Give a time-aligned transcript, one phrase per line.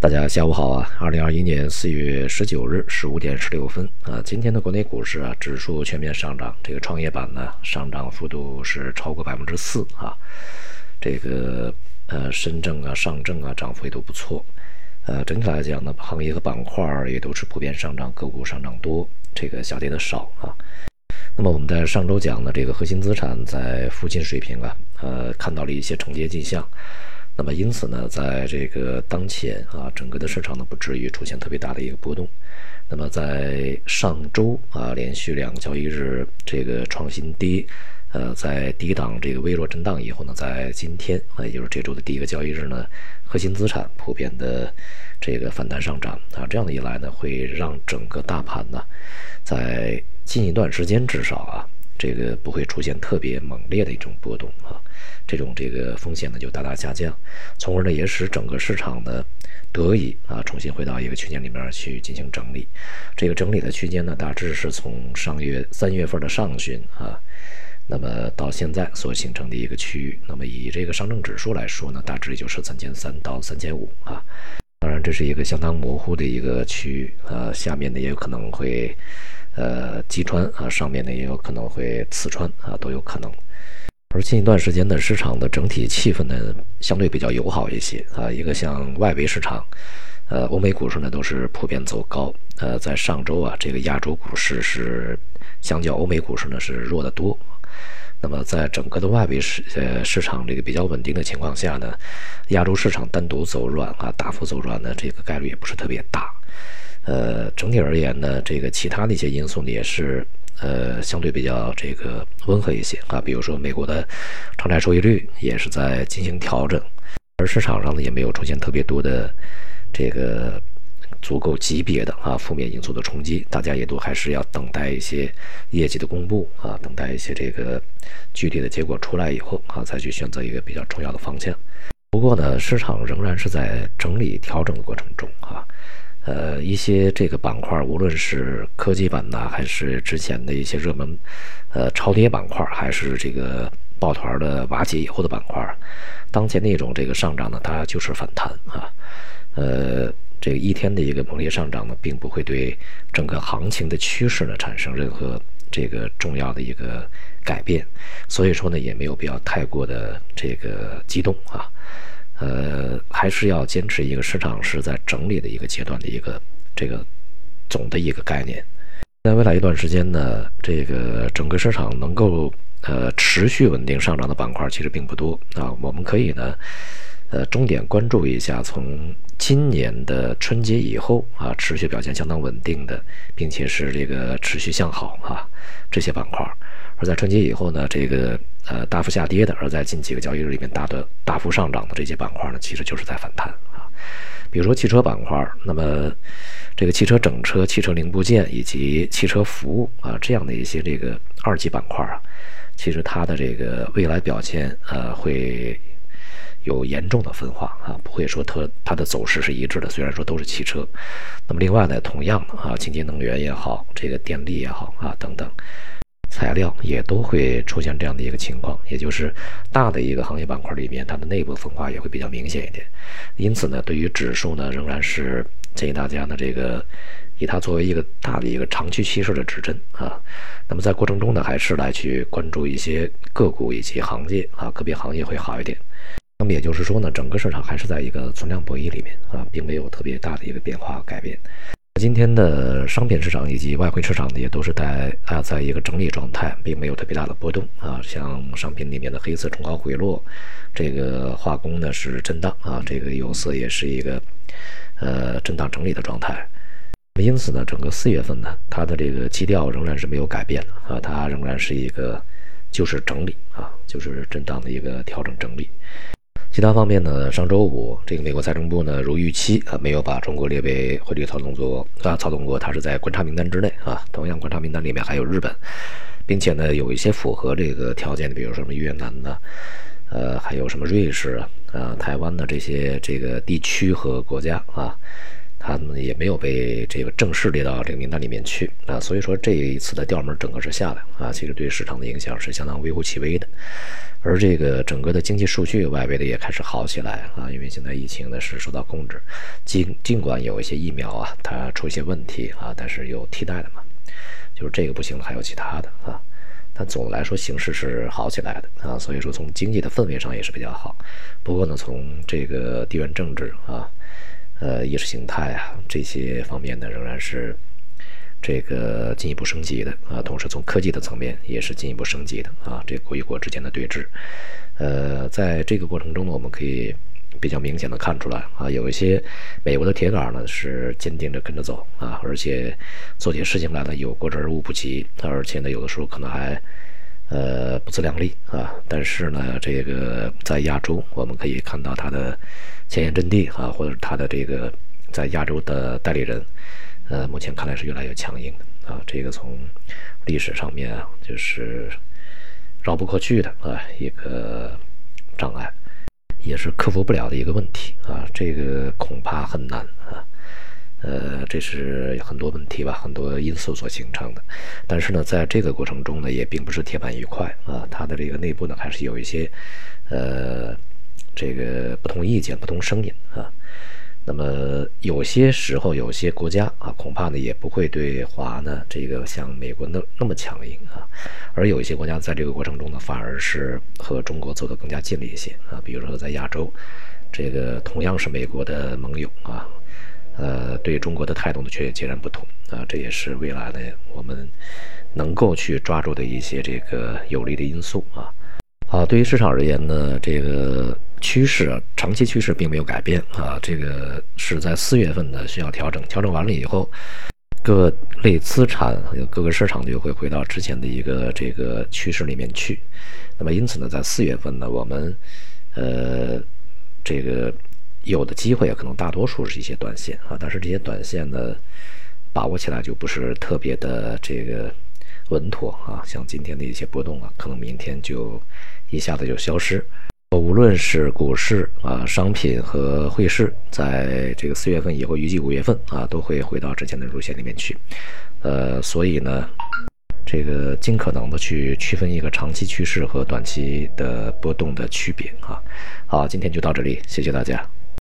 [0.00, 0.88] 大家下午好啊！
[1.00, 10.16] 二零二一年四月十九日十五点十六分啊，今天的国内股市啊，指数全面上涨，这个创业板呢上涨幅度是超过百分之四啊，
[11.00, 11.74] 这个
[12.06, 14.46] 呃深证啊、上证啊涨幅也都不错，
[15.04, 20.54] 呃整体来讲呢，行业和板块也都是普遍上涨，个股上涨多，这个下跌的少啊。
[21.36, 26.64] 那么我们在上周讲的这个核心资产在附近水平啊，呃看到了一些承接迹象。
[27.40, 32.28] 那么因此呢，在这个当前啊，整个的市场呢不至于出现特别大的一个波动。
[32.88, 37.64] 那么在上周啊，连续两个交易日这个创新低，
[38.10, 42.84] 呃，在抵挡这个微弱震荡以后呢，在今天啊，也就是这周的第一个交易日呢，
[43.22, 44.74] 核心资产普遍的
[45.20, 48.82] 这个反弹上涨啊，这样的一来呢，会让整个大盘呢，
[49.44, 51.62] 在近一段时间至少啊。
[51.98, 54.80] 这个不会出现特别猛烈的一种波动啊，
[55.26, 57.12] 这种这个风险呢就大大下降，
[57.58, 59.24] 从而呢也使整个市场呢
[59.72, 62.68] 得以啊重新回到一个区间里面去进行整理。
[63.16, 67.18] 这个整理的区间呢大致是从上月三月份的上旬啊，
[67.88, 70.18] 那么到现在所形成的一个区域。
[70.28, 74.24] 那么以这个上证指数来说呢，大致也就是三千三到三千五啊。
[74.78, 78.96] 当然这是一个相当模糊的一个区域啊，下面呢也有可能会。
[79.58, 83.28] 呃，击穿啊，上面呢也有可能会刺穿啊，都有可能。
[84.14, 88.30] 而近一段时间呢，市场的整体气氛呢相对比较友好一些啊。
[88.30, 89.66] 一个像外围市场，
[90.28, 92.32] 呃，欧美股市呢都是普遍走高。
[92.58, 95.18] 呃，在上周啊，这个亚洲股市是
[95.60, 97.36] 相较欧美股市呢是弱得多。
[98.20, 101.92] 那么在整个的外围市呃市场这个比较稳定的情况下呢，
[102.50, 106.32] 亚洲市场单独走软啊，大幅走软的这个概率也不是特别大。
[107.08, 110.26] 呃，整体而言呢，这个其他的一些因素呢也是
[110.60, 114.06] 呃相对比较这个温和一些啊，比如说美国的
[114.58, 116.78] 长债收益率也是在进行调整，
[117.38, 119.32] 而市场上呢也没有出现特别多的
[119.90, 120.60] 这个
[121.22, 125.32] 足够级别的啊负面因素的冲击，大家也都还是要等待一些
[125.70, 127.80] 业绩的公布啊，等待一些这个
[128.34, 131.56] 具体的结果出来以后啊，再去选择一个比较重要的方向。
[132.10, 135.64] 不过呢，市场仍然是在整理调整的过程中啊。
[136.24, 141.18] 呃，一些这个板块，无论是科技板呐，还是之前的一些热门，
[141.72, 145.76] 呃，超跌板块，还是这个抱团的瓦解以后的板块，
[146.30, 148.92] 当前那种这个上涨呢，它就是反弹啊。
[149.54, 152.76] 呃，这个一天的一个猛烈上涨呢，并不会对
[153.12, 155.40] 整个行情的趋势呢产生任何
[155.70, 157.08] 这个重要的一个
[157.42, 157.84] 改变，
[158.28, 161.66] 所以说呢，也没有必要太过的这个激动啊。
[162.40, 166.40] 呃，还是要坚持一个市场是在整理的一个阶段的一个
[166.76, 167.04] 这个
[167.68, 168.64] 总的一个概念。
[169.24, 175.74] 在未来一段时间呢，这个整个市场能够呃持续稳定上涨的板块其实并不多啊。
[175.80, 176.56] 我们可以呢，
[177.30, 183.02] 呃，重点关注一下从今年的春节以后啊，持续表现相当稳定的，
[183.34, 185.46] 并且是这个持续向好啊
[185.90, 186.44] 这些板块。
[186.96, 193.86] 而在春节以后呢，这个呃大幅下跌的，而在近几个交易日里面大的大幅上涨的这些板块呢，其实就是在反弹啊。
[194.50, 196.10] 比如说汽车板块，那么
[196.74, 202.18] 这个汽车整车、汽车零部件以及汽车服务啊这样的一些这个二级板块啊，
[202.74, 205.78] 其实它的这个未来表现呃会
[206.64, 209.88] 有严重的分化啊，不会说特它的走势是一致的。
[209.88, 210.86] 虽然说都是汽车，
[211.46, 215.50] 那么另外呢，同样的啊，清洁能源也好，这个电力也好啊等等。
[216.30, 219.34] 材料也都会出现这样的一个情况，也就是
[219.72, 222.84] 大的一个行业板块里面，它的内部分化也会比较明显一点。
[223.36, 226.84] 因此呢，对于指数呢，仍然是建议大家呢，这个
[227.38, 230.20] 以它作为一个大的一个长期趋势的指针啊。
[230.68, 235.78] 那么在过程中呢，还是来去关注一些个股以及行业啊，个别行业会好一点。
[236.40, 241.36] 那么也就是说呢，整个市场还是在一个存量博弈里面啊，并没有特别大的一个变化改变。
[242.00, 248.00] 今天的商品市场以及外汇市场呢，也都是在啊，在一个整理状态，并没有特别大的波动啊。
[248.04, 250.24] 像商品里面的黑色冲高回落，
[250.72, 254.22] 这个化工呢是震荡啊，这个有色也是一个
[255.00, 256.48] 呃震荡整理的状态。
[257.20, 262.22] 因此呢，整个四月份呢，它的这个基调仍然是没有改变的啊，它仍然是一个
[262.70, 265.68] 就是整理啊，就是震荡的一个调整整理。
[266.58, 267.30] 其他方面呢？
[267.30, 274.02] 上周五，这个美国财政部呢，如预期啊，没有把中国列为汇率操纵国啊，操纵国，它是在观察名单之内啊。
[274.10, 275.54] 同样，观察名单里面还有日本，
[276.26, 279.38] 并且呢，有一些符合这个条件的，比如说什么越南呢，
[280.10, 281.40] 呃，还有什么瑞士
[281.70, 284.98] 啊、台湾的这些这个地区和国家啊，
[285.68, 293.46] 他们也没有被这个正式列到这个名单里面去啊，所以说这一次的调门整个是下来啊，其实对市场的影响是相当微乎其微的。
[294.22, 299.20] 而这个整个的经济数据，外围的也开始好起来啊，因为现在疫情呢是受到控制，
[299.66, 303.82] 尽尽管有一些疫苗啊它出一些问题啊，但是有替代的嘛，
[304.54, 306.18] 就是这个不行了，还有其他的啊。
[306.72, 310.96] 但总的来说，形势是好起来的啊，所以说从经济的氛围上也是比较好。
[311.42, 313.86] 不过呢，从这个地缘政治啊、
[314.60, 317.56] 呃意识形态啊这些方面呢，仍然是
[318.40, 320.22] 这个进一步升级的啊。
[320.22, 322.82] 同时，从科技的层面也是进一步升级的啊。
[322.86, 324.06] 这国与国之间的对峙，
[324.78, 326.94] 呃，在这个过程中呢，我们可以。
[327.40, 329.22] 比较明显的看出来啊，有一些
[329.62, 332.76] 美国的铁杆呢是坚定着跟着走啊，而且
[333.18, 336.60] 做起事情来呢有过之而无不及，而且呢有的时候可能还
[337.28, 338.74] 呃不自量力啊。
[338.88, 342.38] 但是呢，这个在亚洲我们可以看到他的
[342.88, 344.72] 前沿阵地啊，或者他的这个
[345.12, 346.44] 在亚洲的代理人，
[347.08, 349.00] 呃，目前看来是越来越强硬的啊。
[349.06, 349.58] 这个从
[350.26, 351.90] 历史上面啊，就是
[352.82, 354.78] 绕不过去的啊一个
[355.36, 355.72] 障碍。
[356.40, 360.24] 也是克服不了的一个问题啊，这个恐怕很难啊，
[361.02, 364.42] 呃，这是很多问题吧，很多因素所形成的。
[364.86, 369.50] 但是呢，在这个过程中呢，也并不是铁板一块啊，它的这个内部呢，还是有一些
[370.10, 370.76] 呃，
[371.34, 373.50] 这个不同意见、不同声音啊。
[374.24, 381.00] 那么有些时候，有些国家啊，恐怕呢也不会对华呢这个像美国那那么强硬啊，
[381.54, 385.80] 而有一些国家在这个过程中呢，反而是和中国走得更加近了一些啊。
[385.82, 386.70] 比如说在亚洲，
[387.32, 389.66] 这个同样是美国的盟友啊，
[390.38, 392.84] 呃，对中国的态度呢却截然不同啊。
[392.88, 393.78] 这也是未来呢
[394.14, 394.48] 我们
[395.12, 398.32] 能够去抓住的一些这个有利的因素啊。
[398.86, 400.96] 好，对于市场而言呢，这个。
[401.20, 406.88] 趋势啊，长期趋势并没有改变啊，这个是在四月份呢需要调整，调整完了以后，
[407.60, 407.92] 各
[408.22, 408.96] 类资产
[409.28, 412.80] 各个市场就会回到之前的一个这个趋势里面去。
[413.36, 415.12] 那么因此呢，在四月份呢，我们
[415.74, 416.40] 呃
[417.02, 417.52] 这个
[418.08, 421.54] 有的机会啊可能大多数是一些短线啊，但是这些短线呢
[422.32, 424.72] 把握起来就不是特别的这个
[425.28, 428.40] 稳妥啊，像今天的一些波动啊，可能明天就
[428.90, 429.84] 一下子就消失。
[430.36, 437.76] 无论是股市啊、商品和汇市，在这个四月份以后，预计五月份啊都会回到之前的路线里面去。
[438.42, 439.48] 呃，所以呢，
[440.26, 445.60] 这个尽可能的去区分一个长期趋势和短期的波动的区别啊。
[446.06, 447.66] 好，今天就到这里，谢谢大家。